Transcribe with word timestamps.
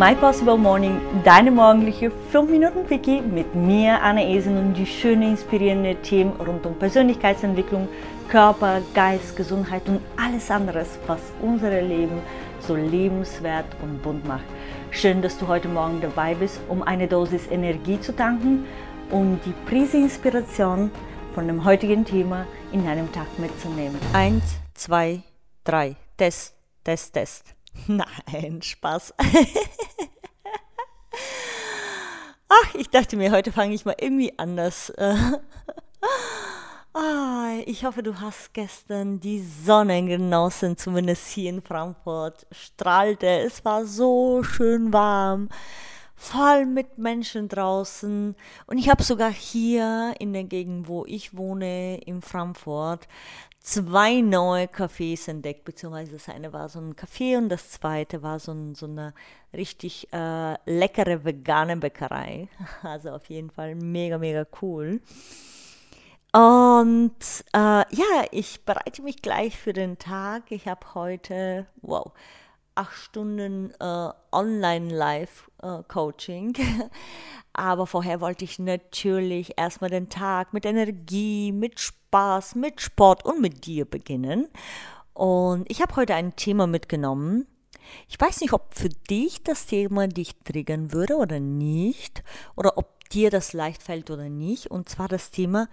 My 0.00 0.14
Possible 0.14 0.56
Morning, 0.56 0.98
deine 1.24 1.50
morgendliche 1.50 2.10
5 2.10 2.50
Minuten 2.50 2.86
Quickie 2.86 3.20
mit 3.20 3.54
mir, 3.54 4.00
Anna 4.00 4.22
Esen 4.22 4.56
und 4.56 4.72
die 4.72 4.86
schönen, 4.86 5.32
inspirierenden 5.32 6.00
Themen 6.00 6.32
rund 6.40 6.64
um 6.64 6.74
Persönlichkeitsentwicklung, 6.78 7.86
Körper, 8.30 8.80
Geist, 8.94 9.36
Gesundheit 9.36 9.86
und 9.90 10.00
alles 10.16 10.50
anderes, 10.50 10.98
was 11.06 11.20
unser 11.42 11.82
Leben 11.82 12.22
so 12.60 12.76
lebenswert 12.76 13.66
und 13.82 14.02
bunt 14.02 14.26
macht. 14.26 14.46
Schön, 14.90 15.20
dass 15.20 15.36
du 15.36 15.46
heute 15.48 15.68
Morgen 15.68 16.00
dabei 16.00 16.34
bist, 16.34 16.60
um 16.70 16.82
eine 16.82 17.06
Dosis 17.06 17.46
Energie 17.50 18.00
zu 18.00 18.16
tanken 18.16 18.64
und 19.10 19.40
die 19.44 19.54
Prise 19.68 19.98
Inspiration 19.98 20.90
von 21.34 21.46
dem 21.46 21.62
heutigen 21.62 22.06
Thema 22.06 22.46
in 22.72 22.86
deinem 22.86 23.12
Tag 23.12 23.26
mitzunehmen. 23.38 24.00
Eins, 24.14 24.44
zwei, 24.72 25.20
drei. 25.62 25.94
Test, 26.16 26.54
Test, 26.84 27.12
Test. 27.12 27.54
Nein, 27.86 28.62
Spaß. 28.62 29.14
Ich 32.80 32.88
dachte 32.88 33.18
mir, 33.18 33.30
heute 33.30 33.52
fange 33.52 33.74
ich 33.74 33.84
mal 33.84 33.96
irgendwie 34.00 34.32
anders. 34.38 34.90
ah, 36.94 37.52
ich 37.66 37.84
hoffe, 37.84 38.02
du 38.02 38.18
hast 38.18 38.54
gestern 38.54 39.20
die 39.20 39.42
Sonne 39.42 40.02
genossen, 40.06 40.78
zumindest 40.78 41.28
hier 41.28 41.50
in 41.50 41.60
Frankfurt. 41.60 42.46
Strahlte, 42.50 43.26
es 43.26 43.62
war 43.66 43.84
so 43.84 44.42
schön 44.42 44.94
warm, 44.94 45.50
voll 46.16 46.64
mit 46.64 46.96
Menschen 46.96 47.50
draußen. 47.50 48.34
Und 48.66 48.78
ich 48.78 48.88
habe 48.88 49.02
sogar 49.02 49.30
hier 49.30 50.14
in 50.18 50.32
der 50.32 50.44
Gegend, 50.44 50.88
wo 50.88 51.04
ich 51.04 51.36
wohne, 51.36 51.98
in 51.98 52.22
Frankfurt, 52.22 53.08
zwei 53.60 54.20
neue 54.22 54.66
Cafés 54.66 55.28
entdeckt, 55.28 55.64
beziehungsweise 55.64 56.12
das 56.12 56.28
eine 56.28 56.52
war 56.52 56.68
so 56.68 56.80
ein 56.80 56.96
Café 56.96 57.36
und 57.36 57.48
das 57.50 57.70
zweite 57.70 58.22
war 58.22 58.40
so, 58.40 58.52
ein, 58.52 58.74
so 58.74 58.86
eine 58.86 59.14
richtig 59.52 60.12
äh, 60.12 60.54
leckere 60.64 61.24
vegane 61.24 61.76
Bäckerei. 61.76 62.48
Also 62.82 63.10
auf 63.10 63.26
jeden 63.26 63.50
Fall 63.50 63.74
mega, 63.74 64.18
mega 64.18 64.46
cool. 64.62 65.00
Und 66.32 67.16
äh, 67.52 67.58
ja, 67.58 68.24
ich 68.30 68.64
bereite 68.64 69.02
mich 69.02 69.20
gleich 69.20 69.58
für 69.58 69.72
den 69.72 69.98
Tag. 69.98 70.44
Ich 70.50 70.68
habe 70.68 70.94
heute, 70.94 71.66
wow, 71.82 72.12
acht 72.80 72.96
Stunden 72.96 73.72
äh, 73.78 74.08
Online-Live-Coaching. 74.32 76.56
Aber 77.52 77.86
vorher 77.86 78.22
wollte 78.22 78.46
ich 78.46 78.58
natürlich 78.58 79.52
erstmal 79.58 79.90
den 79.90 80.08
Tag 80.08 80.54
mit 80.54 80.64
Energie, 80.64 81.52
mit 81.52 81.78
Spaß, 81.78 82.54
mit 82.54 82.80
Sport 82.80 83.26
und 83.26 83.42
mit 83.42 83.66
dir 83.66 83.84
beginnen. 83.84 84.48
Und 85.12 85.70
ich 85.70 85.82
habe 85.82 85.96
heute 85.96 86.14
ein 86.14 86.36
Thema 86.36 86.66
mitgenommen. 86.66 87.46
Ich 88.08 88.18
weiß 88.18 88.40
nicht, 88.40 88.54
ob 88.54 88.74
für 88.74 88.88
dich 88.88 89.42
das 89.42 89.66
Thema 89.66 90.08
dich 90.08 90.38
triggern 90.38 90.92
würde 90.92 91.16
oder 91.16 91.38
nicht, 91.38 92.24
oder 92.56 92.78
ob 92.78 93.10
dir 93.10 93.28
das 93.30 93.52
leicht 93.52 93.82
fällt 93.82 94.10
oder 94.10 94.30
nicht. 94.30 94.70
Und 94.70 94.88
zwar 94.88 95.08
das 95.08 95.30
Thema, 95.30 95.68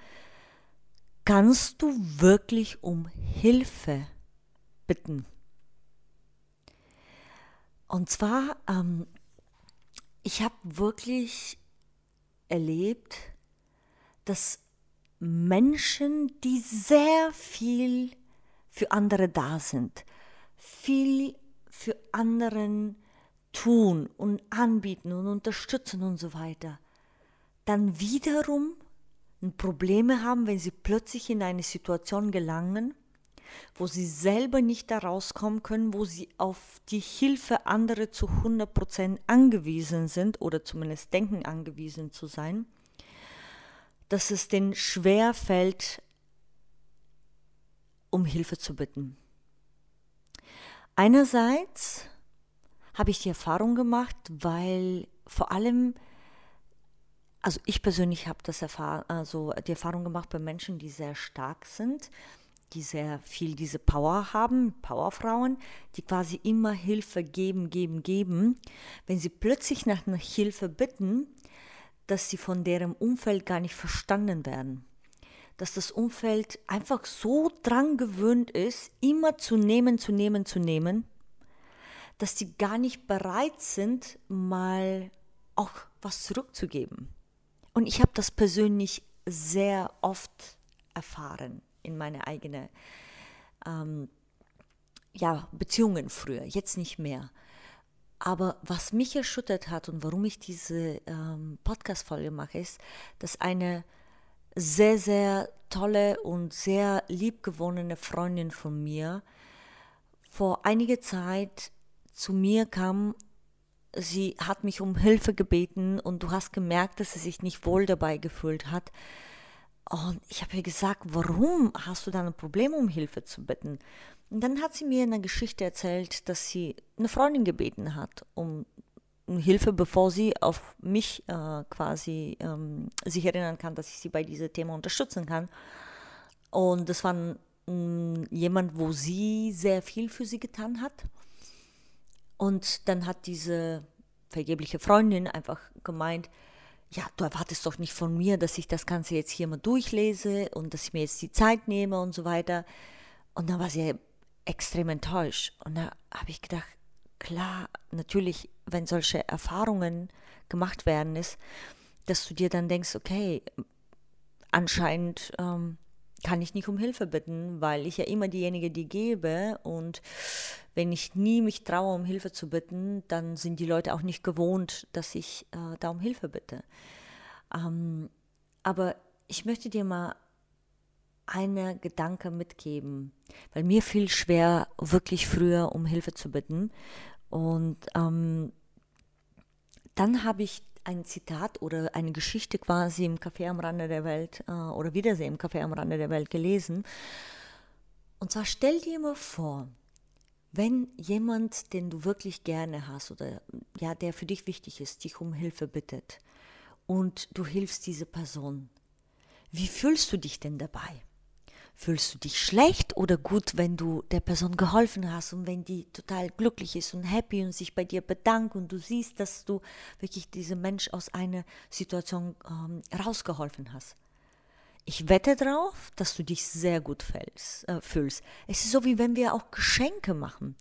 kannst 1.24 1.82
du 1.82 1.94
wirklich 1.96 2.84
um 2.84 3.08
Hilfe 3.08 4.08
bitten? 4.88 5.26
Und 7.88 8.10
zwar, 8.10 8.58
ähm, 8.68 9.08
ich 10.24 10.42
habe 10.42 10.56
wirklich 10.64 11.58
erlebt, 12.50 13.16
dass 14.26 14.60
Menschen, 15.20 16.40
die 16.42 16.60
sehr 16.60 17.32
viel 17.34 18.12
für 18.70 18.92
andere 18.92 19.30
da 19.30 19.60
sind, 19.60 20.06
viel 20.58 21.36
für 21.70 21.96
anderen 22.12 22.98
tun 23.54 24.10
und 24.18 24.44
anbieten 24.50 25.12
und 25.12 25.28
unterstützen 25.28 26.04
und 26.04 26.18
so 26.18 26.34
weiter, 26.34 26.80
dann 27.66 28.00
wiederum 28.00 28.76
Probleme 29.58 30.24
haben, 30.24 30.48
wenn 30.48 30.60
sie 30.60 30.72
plötzlich 30.72 31.30
in 31.30 31.42
eine 31.42 31.64
Situation 31.64 32.32
gelangen, 32.32 32.94
wo 33.76 33.88
sie 33.88 34.06
selber 34.06 34.62
nicht 34.62 34.92
da 34.92 35.00
rauskommen 35.00 35.64
können, 35.64 35.94
wo 35.94 36.06
sie 36.06 36.30
auf 36.38 36.58
die 36.90 37.00
Hilfe 37.00 37.66
anderer 37.66 38.12
zu 38.12 38.28
100% 38.28 39.20
angewiesen 39.28 40.08
sind 40.08 40.42
oder 40.42 40.64
zumindest 40.64 41.14
denken 41.14 41.46
angewiesen 41.46 42.12
zu 42.12 42.28
sein, 42.28 42.66
dass 44.10 44.32
es 44.32 44.48
denen 44.48 44.74
schwer 44.74 45.34
fällt, 45.34 46.02
um 48.10 48.26
Hilfe 48.26 48.58
zu 48.58 48.76
bitten. 48.76 49.18
Einerseits 50.96 52.06
habe 52.96 53.12
ich 53.12 53.22
die 53.22 53.30
Erfahrung 53.30 53.76
gemacht, 53.76 54.18
weil 54.30 55.08
vor 55.28 55.52
allem, 55.52 55.94
also 57.42 57.60
ich 57.66 57.82
persönlich 57.84 58.28
habe 58.28 58.40
das 58.44 58.62
erfahren, 58.62 59.06
also 59.08 59.54
die 59.68 59.72
Erfahrung 59.72 60.04
gemacht 60.04 60.30
bei 60.30 60.40
Menschen, 60.40 60.80
die 60.80 60.90
sehr 60.90 61.14
stark 61.14 61.66
sind, 61.66 62.10
die 62.74 62.82
sehr 62.82 63.20
viel 63.20 63.56
diese 63.56 63.80
Power 63.80 64.34
haben, 64.34 64.74
Powerfrauen, 64.82 65.58
die 65.96 66.02
quasi 66.02 66.40
immer 66.44 66.72
Hilfe 66.72 67.24
geben, 67.24 67.70
geben, 67.70 68.04
geben, 68.04 68.60
wenn 69.06 69.20
sie 69.20 69.30
plötzlich 69.30 69.86
nach 69.86 70.06
einer 70.06 70.18
Hilfe 70.18 70.68
bitten, 70.68 71.28
dass 72.08 72.30
sie 72.30 72.38
von 72.38 72.64
deren 72.64 72.94
Umfeld 72.94 73.46
gar 73.46 73.60
nicht 73.60 73.76
verstanden 73.76 74.46
werden. 74.46 74.86
Dass 75.58 75.74
das 75.74 75.92
Umfeld 75.92 76.60
einfach 76.68 77.06
so 77.06 77.52
dran 77.64 77.98
gewöhnt 77.98 78.52
ist, 78.52 78.92
immer 79.02 79.38
zu 79.38 79.58
nehmen, 79.58 79.98
zu 79.98 80.12
nehmen, 80.12 80.46
zu 80.46 80.60
nehmen, 80.60 81.06
dass 82.18 82.36
die 82.36 82.56
gar 82.58 82.78
nicht 82.78 83.08
bereit 83.08 83.60
sind, 83.62 84.20
mal 84.28 85.10
auch 85.56 85.72
was 86.02 86.24
zurückzugeben. 86.24 87.10
Und 87.74 87.88
ich 87.88 88.02
habe 88.02 88.12
das 88.14 88.32
persönlich 88.32 89.04
sehr 89.26 89.92
oft 90.02 90.58
erfahren 90.94 91.62
in 91.88 91.98
meine 91.98 92.28
eigene 92.28 92.70
ähm, 93.66 94.10
ja, 95.14 95.48
Beziehungen 95.52 96.10
früher, 96.10 96.44
jetzt 96.44 96.78
nicht 96.78 97.00
mehr. 97.00 97.32
Aber 98.20 98.58
was 98.64 98.94
mich 98.94 99.16
erschüttert 99.16 99.70
hat 99.70 99.90
und 99.90 100.04
warum 100.04 100.26
ich 100.26 100.40
diese 100.40 101.02
ähm, 101.06 101.60
Podcast-Folge 101.64 102.32
mache, 102.32 102.60
ist, 102.60 102.80
dass 103.20 103.40
eine 103.40 103.84
sehr, 104.56 104.98
sehr 104.98 105.50
tolle 105.70 106.20
und 106.22 106.54
sehr 106.54 107.04
liebgewonnene 107.08 107.96
Freundin 107.96 108.50
von 108.52 108.84
mir 108.84 109.22
vor 110.30 110.66
einiger 110.66 111.00
Zeit 111.00 111.72
zu 112.12 112.34
mir 112.34 112.66
kam. 112.66 113.16
Sie 113.96 114.36
hat 114.40 114.64
mich 114.64 114.82
um 114.82 114.96
Hilfe 114.96 115.34
gebeten 115.34 116.00
und 116.00 116.24
du 116.24 116.32
hast 116.32 116.54
gemerkt, 116.54 117.00
dass 117.00 117.14
sie 117.14 117.20
sich 117.20 117.44
nicht 117.44 117.66
wohl 117.66 117.86
dabei 117.86 118.18
gefühlt 118.18 118.72
hat. 118.72 118.92
Und 119.90 120.20
ich 120.28 120.42
habe 120.42 120.58
ihr 120.58 120.64
gesagt, 120.64 121.04
warum 121.06 121.72
hast 121.78 122.08
du 122.08 122.12
da 122.12 122.26
ein 122.26 122.34
Problem, 122.34 122.74
um 122.74 122.90
Hilfe 122.90 123.24
zu 123.24 123.46
bitten? 123.46 123.80
Und 124.30 124.42
dann 124.42 124.62
hat 124.62 124.74
sie 124.74 124.86
mir 124.86 125.04
eine 125.04 125.22
Geschichte 125.22 125.64
erzählt, 125.64 126.28
dass 126.28 126.50
sie 126.50 126.76
eine 126.98 127.08
Freundin 127.08 127.46
gebeten 127.46 127.96
hat 127.96 128.26
um, 128.34 128.66
Hilfe, 129.30 129.74
bevor 129.74 130.10
sie 130.10 130.42
auf 130.42 130.76
mich 130.80 131.22
äh, 131.28 131.64
quasi 131.70 132.38
ähm, 132.40 132.90
sich 133.04 133.26
erinnern 133.26 133.58
kann, 133.58 133.76
dass 133.76 133.90
ich 133.90 134.00
sie 134.00 134.08
bei 134.08 134.24
diesem 134.24 134.52
Thema 134.54 134.74
unterstützen 134.74 135.26
kann. 135.26 135.50
Und 136.50 136.88
das 136.88 137.04
war 137.04 137.14
mh, 137.14 138.28
jemand, 138.30 138.78
wo 138.78 138.94
sie 138.94 139.52
sehr 139.52 139.82
viel 139.82 140.10
für 140.10 140.26
sie 140.26 140.40
getan 140.40 140.82
hat. 140.82 141.04
Und 142.38 142.88
dann 142.88 143.06
hat 143.06 143.26
diese 143.26 143.84
vergebliche 144.30 144.80
Freundin 144.80 145.28
einfach 145.28 145.60
gemeint, 145.84 146.30
ja, 146.90 147.04
du 147.18 147.26
erwartest 147.26 147.66
doch 147.66 147.78
nicht 147.78 147.94
von 147.94 148.18
mir, 148.18 148.38
dass 148.38 148.58
ich 148.58 148.68
das 148.68 148.86
Ganze 148.86 149.16
jetzt 149.16 149.32
hier 149.32 149.48
mal 149.48 149.58
durchlese 149.58 150.50
und 150.54 150.74
dass 150.74 150.86
ich 150.86 150.94
mir 150.94 151.02
jetzt 151.02 151.22
die 151.22 151.32
Zeit 151.32 151.68
nehme 151.68 152.00
und 152.00 152.14
so 152.14 152.24
weiter. 152.24 152.66
Und 153.34 153.50
dann 153.50 153.60
war 153.60 153.70
sie 153.70 153.94
extrem 154.46 154.90
enttäuscht. 154.90 155.54
Und 155.66 155.76
da 155.76 155.92
habe 156.12 156.30
ich 156.30 156.42
gedacht, 156.42 156.68
klar, 157.20 157.70
natürlich, 157.92 158.50
wenn 158.66 158.88
solche 158.88 159.28
Erfahrungen 159.28 160.10
gemacht 160.50 160.86
werden, 160.86 161.16
ist, 161.16 161.38
dass 162.06 162.26
du 162.28 162.34
dir 162.34 162.50
dann 162.50 162.70
denkst, 162.70 162.96
okay, 162.96 163.44
anscheinend 164.52 165.34
ähm, 165.38 165.78
kann 166.24 166.42
ich 166.42 166.54
nicht 166.54 166.68
um 166.68 166.78
Hilfe 166.78 167.08
bitten, 167.08 167.62
weil 167.62 167.86
ich 167.86 167.98
ja 167.98 168.06
immer 168.06 168.28
diejenige, 168.28 168.72
die 168.72 168.88
gebe 168.88 169.60
und 169.64 170.02
wenn 170.76 170.92
ich 170.92 171.16
nie 171.16 171.42
mich 171.42 171.64
traue, 171.64 171.96
um 171.96 172.06
Hilfe 172.06 172.32
zu 172.32 172.50
bitten, 172.50 173.04
dann 173.08 173.36
sind 173.36 173.60
die 173.60 173.66
Leute 173.66 173.94
auch 173.94 174.02
nicht 174.02 174.24
gewohnt, 174.24 174.88
dass 174.94 175.16
ich 175.16 175.46
äh, 175.52 175.78
da 175.80 175.90
um 175.90 176.00
Hilfe 176.00 176.30
bitte. 176.30 176.64
Ähm, 177.54 178.10
aber 178.64 178.96
ich 179.28 179.46
möchte 179.46 179.70
dir 179.70 179.84
mal 179.84 180.16
einen 181.26 181.82
Gedanke 181.82 182.32
mitgeben, 182.32 183.12
weil 183.54 183.64
mir 183.64 183.82
fiel 183.82 184.08
schwer, 184.08 184.68
wirklich 184.78 185.28
früher 185.28 185.74
um 185.74 185.86
Hilfe 185.86 186.14
zu 186.14 186.32
bitten. 186.32 186.72
Und 187.30 187.78
ähm, 187.96 188.54
dann 189.96 190.24
habe 190.24 190.44
ich 190.44 190.62
ein 190.88 191.04
Zitat 191.04 191.62
oder 191.62 191.94
eine 191.94 192.14
Geschichte 192.14 192.58
quasi 192.58 193.04
im 193.06 193.18
Café 193.18 193.50
am 193.50 193.60
Rande 193.60 193.88
der 193.88 194.04
Welt 194.06 194.44
äh, 194.48 194.52
oder 194.52 194.94
Wiedersehen 194.94 195.34
im 195.34 195.38
Café 195.38 195.62
am 195.62 195.74
Rande 195.74 195.98
der 195.98 196.10
Welt 196.10 196.30
gelesen. 196.30 196.86
Und 198.20 198.32
zwar 198.32 198.46
stell 198.46 198.80
dir 198.80 199.00
mal 199.00 199.16
vor, 199.16 199.68
wenn 200.54 200.88
jemand, 200.96 201.74
den 201.74 201.90
du 201.90 202.06
wirklich 202.06 202.46
gerne 202.46 202.88
hast 202.88 203.12
oder 203.12 203.42
ja, 203.80 203.94
der 203.96 204.14
für 204.14 204.26
dich 204.26 204.48
wichtig 204.48 204.80
ist, 204.80 205.04
dich 205.04 205.20
um 205.20 205.34
Hilfe 205.34 205.68
bittet 205.68 206.20
und 206.88 207.28
du 207.38 207.46
hilfst 207.46 207.86
diese 207.86 208.06
Person, 208.06 208.70
wie 209.52 209.68
fühlst 209.68 210.12
du 210.14 210.18
dich 210.18 210.40
denn 210.40 210.58
dabei? 210.58 211.04
Fühlst 211.80 212.12
du 212.12 212.18
dich 212.18 212.42
schlecht 212.42 212.98
oder 212.98 213.18
gut, 213.18 213.56
wenn 213.56 213.78
du 213.78 214.02
der 214.10 214.20
Person 214.20 214.58
geholfen 214.58 215.14
hast 215.14 215.34
und 215.34 215.46
wenn 215.46 215.64
die 215.64 215.86
total 215.94 216.32
glücklich 216.32 216.76
ist 216.76 216.96
und 216.96 217.04
happy 217.04 217.44
und 217.44 217.52
sich 217.52 217.76
bei 217.76 217.84
dir 217.84 218.02
bedankt 218.02 218.56
und 218.56 218.72
du 218.72 218.80
siehst, 218.80 219.20
dass 219.20 219.46
du 219.46 219.62
wirklich 220.00 220.28
diesen 220.32 220.60
Mensch 220.60 220.90
aus 220.92 221.14
einer 221.14 221.46
Situation 221.70 222.36
ähm, 222.50 222.82
rausgeholfen 223.06 223.74
hast? 223.74 223.96
Ich 224.86 225.08
wette 225.08 225.36
darauf, 225.36 225.92
dass 225.96 226.16
du 226.16 226.24
dich 226.24 226.48
sehr 226.48 226.82
gut 226.82 227.04
fühlst, 227.04 227.70
äh, 227.70 227.80
fühlst. 227.80 228.24
Es 228.48 228.66
ist 228.66 228.72
so, 228.72 228.84
wie 228.84 228.98
wenn 228.98 229.16
wir 229.16 229.36
auch 229.36 229.52
Geschenke 229.52 230.16
machen. 230.16 230.56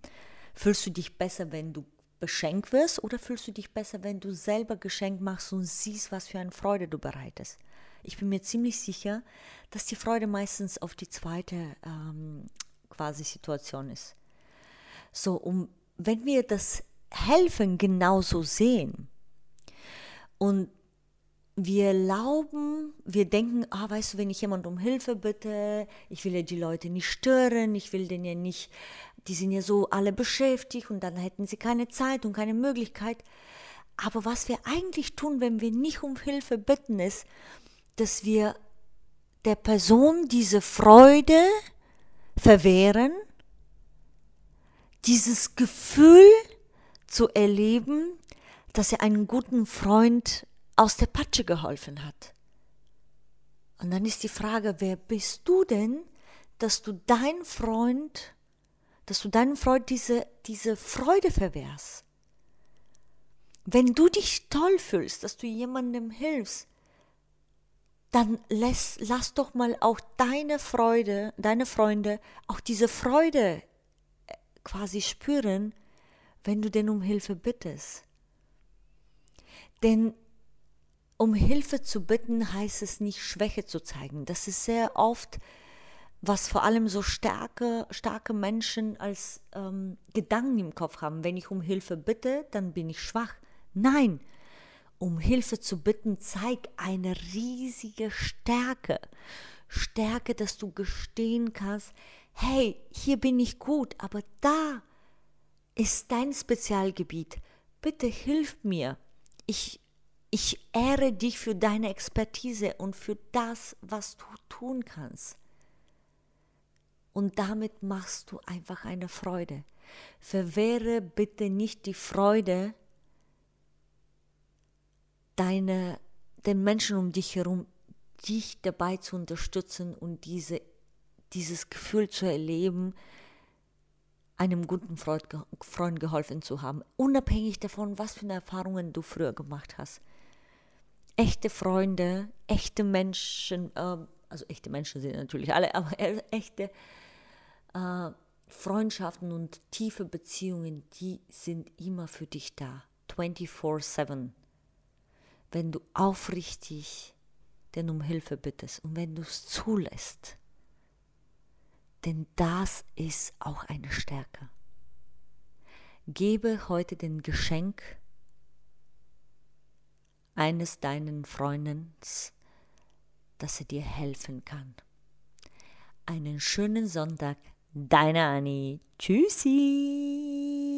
Fühlst 0.52 0.84
du 0.84 0.90
dich 0.90 1.16
besser, 1.16 1.50
wenn 1.50 1.72
du 1.72 1.86
beschenkt 2.20 2.72
wirst 2.72 3.02
oder 3.02 3.18
fühlst 3.18 3.48
du 3.48 3.52
dich 3.52 3.70
besser, 3.70 4.02
wenn 4.02 4.20
du 4.20 4.34
selber 4.34 4.76
Geschenk 4.76 5.22
machst 5.22 5.54
und 5.54 5.64
siehst, 5.64 6.12
was 6.12 6.28
für 6.28 6.40
eine 6.40 6.50
Freude 6.50 6.88
du 6.88 6.98
bereitest? 6.98 7.58
Ich 8.06 8.18
bin 8.18 8.28
mir 8.28 8.40
ziemlich 8.40 8.78
sicher, 8.78 9.22
dass 9.70 9.86
die 9.86 9.96
Freude 9.96 10.26
meistens 10.26 10.78
auf 10.78 10.94
die 10.94 11.08
zweite 11.08 11.56
ähm, 11.84 12.46
quasi 12.88 13.24
Situation 13.24 13.90
ist. 13.90 14.14
So, 15.12 15.34
um, 15.34 15.68
wenn 15.98 16.24
wir 16.24 16.42
das 16.42 16.84
Helfen 17.10 17.78
genauso 17.78 18.42
sehen 18.42 19.08
und 20.38 20.68
wir 21.56 21.94
glauben, 21.94 22.92
wir 23.04 23.24
denken, 23.24 23.66
ah, 23.70 23.88
weißt 23.88 24.14
du, 24.14 24.18
wenn 24.18 24.28
ich 24.28 24.42
jemand 24.42 24.66
um 24.66 24.76
Hilfe 24.76 25.16
bitte, 25.16 25.88
ich 26.10 26.24
will 26.24 26.34
ja 26.34 26.42
die 26.42 26.58
Leute 26.58 26.90
nicht 26.90 27.08
stören, 27.10 27.74
ich 27.74 27.92
will 27.94 28.06
den 28.06 28.24
ja 28.26 28.34
nicht, 28.34 28.70
die 29.26 29.34
sind 29.34 29.50
ja 29.50 29.62
so 29.62 29.88
alle 29.88 30.12
beschäftigt 30.12 30.90
und 30.90 31.00
dann 31.00 31.16
hätten 31.16 31.46
sie 31.46 31.56
keine 31.56 31.88
Zeit 31.88 32.26
und 32.26 32.34
keine 32.34 32.52
Möglichkeit. 32.52 33.24
Aber 33.96 34.26
was 34.26 34.48
wir 34.48 34.58
eigentlich 34.64 35.16
tun, 35.16 35.40
wenn 35.40 35.62
wir 35.62 35.70
nicht 35.70 36.02
um 36.02 36.16
Hilfe 36.16 36.58
bitten, 36.58 37.00
ist, 37.00 37.24
dass 37.96 38.25
wir 38.25 38.56
der 39.44 39.54
Person 39.54 40.28
diese 40.28 40.60
Freude 40.60 41.46
verwehren, 42.37 43.12
dieses 45.04 45.54
Gefühl 45.54 46.28
zu 47.06 47.28
erleben, 47.28 48.19
dass 48.72 48.93
er 48.93 49.00
einen 49.00 49.26
guten 49.26 49.66
Freund 49.66 50.46
aus 50.75 50.96
der 50.96 51.06
Patsche 51.06 51.44
geholfen 51.44 52.04
hat. 52.04 52.34
Und 53.78 53.90
dann 53.90 54.04
ist 54.04 54.22
die 54.22 54.28
Frage, 54.28 54.76
wer 54.78 54.96
bist 54.96 55.42
du 55.49 55.64
denn, 55.64 56.02
dass 56.58 56.82
du 56.82 57.00
dein 57.06 57.44
Freund, 57.44 58.34
dass 59.06 59.20
du 59.20 59.28
deinem 59.28 59.56
Freund 59.56 59.88
diese, 59.90 60.26
diese 60.46 60.76
Freude 60.76 61.31
verwehrst? 61.31 62.04
Wenn 63.64 63.94
du 63.94 64.08
dich 64.08 64.49
toll 64.49 64.78
fühlst, 64.78 65.25
dass 65.25 65.37
du 65.37 65.46
jemandem 65.46 66.10
hilfst, 66.10 66.69
dann 68.10 68.38
lass, 68.48 68.98
lass 69.00 69.34
doch 69.34 69.54
mal 69.54 69.76
auch 69.80 70.00
deine 70.16 70.58
Freude, 70.58 71.34
deine 71.36 71.66
Freunde 71.66 72.20
auch 72.46 72.60
diese 72.60 72.88
Freude 72.88 73.62
äh, 74.26 74.34
quasi 74.64 75.00
spüren, 75.00 75.74
wenn 76.44 76.62
du 76.62 76.70
denn 76.70 76.88
um 76.88 77.02
Hilfe 77.02 77.34
bittest. 77.36 78.04
Denn 79.82 80.14
um 81.16 81.34
Hilfe 81.34 81.82
zu 81.82 82.04
bitten, 82.04 82.52
heißt 82.52 82.82
es 82.82 83.00
nicht 83.00 83.22
Schwäche 83.22 83.64
zu 83.64 83.80
zeigen. 83.80 84.24
Das 84.24 84.48
ist 84.48 84.64
sehr 84.64 84.96
oft, 84.96 85.38
was 86.20 86.48
vor 86.48 86.62
allem 86.62 86.88
so 86.88 87.02
starke, 87.02 87.86
starke 87.90 88.32
Menschen 88.32 88.98
als 88.98 89.40
ähm, 89.54 89.96
Gedanken 90.12 90.58
im 90.58 90.74
Kopf 90.74 91.00
haben. 91.00 91.24
Wenn 91.24 91.36
ich 91.36 91.50
um 91.50 91.60
Hilfe 91.60 91.96
bitte, 91.96 92.46
dann 92.50 92.72
bin 92.72 92.90
ich 92.90 93.00
schwach. 93.00 93.34
Nein, 93.74 94.20
um 94.98 95.19
Hilfe 95.19 95.60
zu 95.60 95.82
bitten, 95.82 96.20
zeig 96.20 96.69
eine 96.76 97.14
riesige 97.34 98.10
Stärke. 98.10 99.00
Stärke, 99.69 100.34
dass 100.34 100.58
du 100.58 100.72
gestehen 100.72 101.52
kannst, 101.52 101.93
hey, 102.32 102.81
hier 102.90 103.16
bin 103.16 103.38
ich 103.40 103.58
gut, 103.58 103.94
aber 103.98 104.22
da 104.40 104.82
ist 105.75 106.10
dein 106.12 106.32
Spezialgebiet. 106.32 107.38
Bitte 107.81 108.06
hilf 108.06 108.58
mir. 108.62 108.96
Ich 109.46 109.81
ich 110.31 110.58
ehre 110.72 111.12
dich 111.12 111.38
für 111.38 111.54
deine 111.54 111.88
Expertise 111.88 112.75
und 112.75 112.94
für 112.94 113.16
das, 113.32 113.76
was 113.81 114.16
du 114.16 114.25
tun 114.49 114.84
kannst. 114.84 115.38
Und 117.12 117.38
damit 117.38 117.82
machst 117.82 118.32
du 118.32 118.40
einfach 118.44 118.84
eine 118.84 119.08
Freude. 119.08 119.64
Verwehre 120.20 121.00
bitte 121.00 121.49
nicht 121.49 121.87
die 121.87 121.94
Freude, 121.94 122.75
deine, 125.36 125.98
den 126.46 126.62
Menschen 126.64 126.96
um 126.96 127.12
dich 127.12 127.36
herum, 127.36 127.66
dich 128.28 128.60
dabei 128.62 128.96
zu 128.96 129.16
unterstützen 129.16 129.94
und 129.94 130.24
diese, 130.24 130.60
dieses 131.32 131.70
Gefühl 131.70 132.08
zu 132.08 132.26
erleben, 132.26 132.94
einem 134.36 134.66
guten 134.66 134.96
Freund, 134.96 135.24
Freund 135.62 136.00
geholfen 136.00 136.42
zu 136.42 136.62
haben, 136.62 136.82
unabhängig 136.96 137.58
davon, 137.58 137.98
was 137.98 138.14
für 138.14 138.28
Erfahrungen 138.28 138.92
du 138.92 139.02
früher 139.02 139.32
gemacht 139.32 139.78
hast. 139.78 140.00
Echte 141.16 141.48
Freunde, 141.48 142.28
echte 142.46 142.84
Menschen, 142.84 143.74
äh, 143.74 143.96
also 144.28 144.44
echte 144.48 144.68
Menschen 144.68 145.00
sind 145.00 145.16
natürlich 145.16 145.54
alle, 145.54 145.74
aber 145.74 145.92
echte 146.30 146.70
äh, 147.74 148.10
Freundschaften 148.48 149.32
und 149.32 149.60
tiefe 149.70 150.04
Beziehungen, 150.04 150.84
die 151.00 151.20
sind 151.28 151.70
immer 151.80 152.06
für 152.06 152.26
dich 152.26 152.54
da, 152.54 152.84
24/7. 153.10 154.30
Wenn 155.50 155.72
du 155.72 155.81
aufrichtig 155.94 157.16
denn 157.76 157.90
um 157.90 158.00
Hilfe 158.00 158.37
bittest 158.37 158.82
und 158.84 158.96
wenn 158.96 159.14
du 159.14 159.22
es 159.22 159.46
zulässt. 159.46 160.37
Denn 162.04 162.26
das 162.34 162.84
ist 162.94 163.34
auch 163.38 163.64
eine 163.64 163.92
Stärke. 163.92 164.49
Gebe 166.09 166.68
heute 166.68 166.97
den 166.97 167.23
Geschenk 167.23 167.82
eines 170.35 170.80
deinen 170.80 171.25
Freundes, 171.25 172.32
dass 173.38 173.61
er 173.61 173.66
dir 173.66 173.82
helfen 173.82 174.44
kann. 174.44 174.75
Einen 176.06 176.40
schönen 176.40 176.87
Sonntag, 176.87 177.37
deine 177.75 178.25
Annie. 178.25 178.80
Tschüssi. 178.99 180.75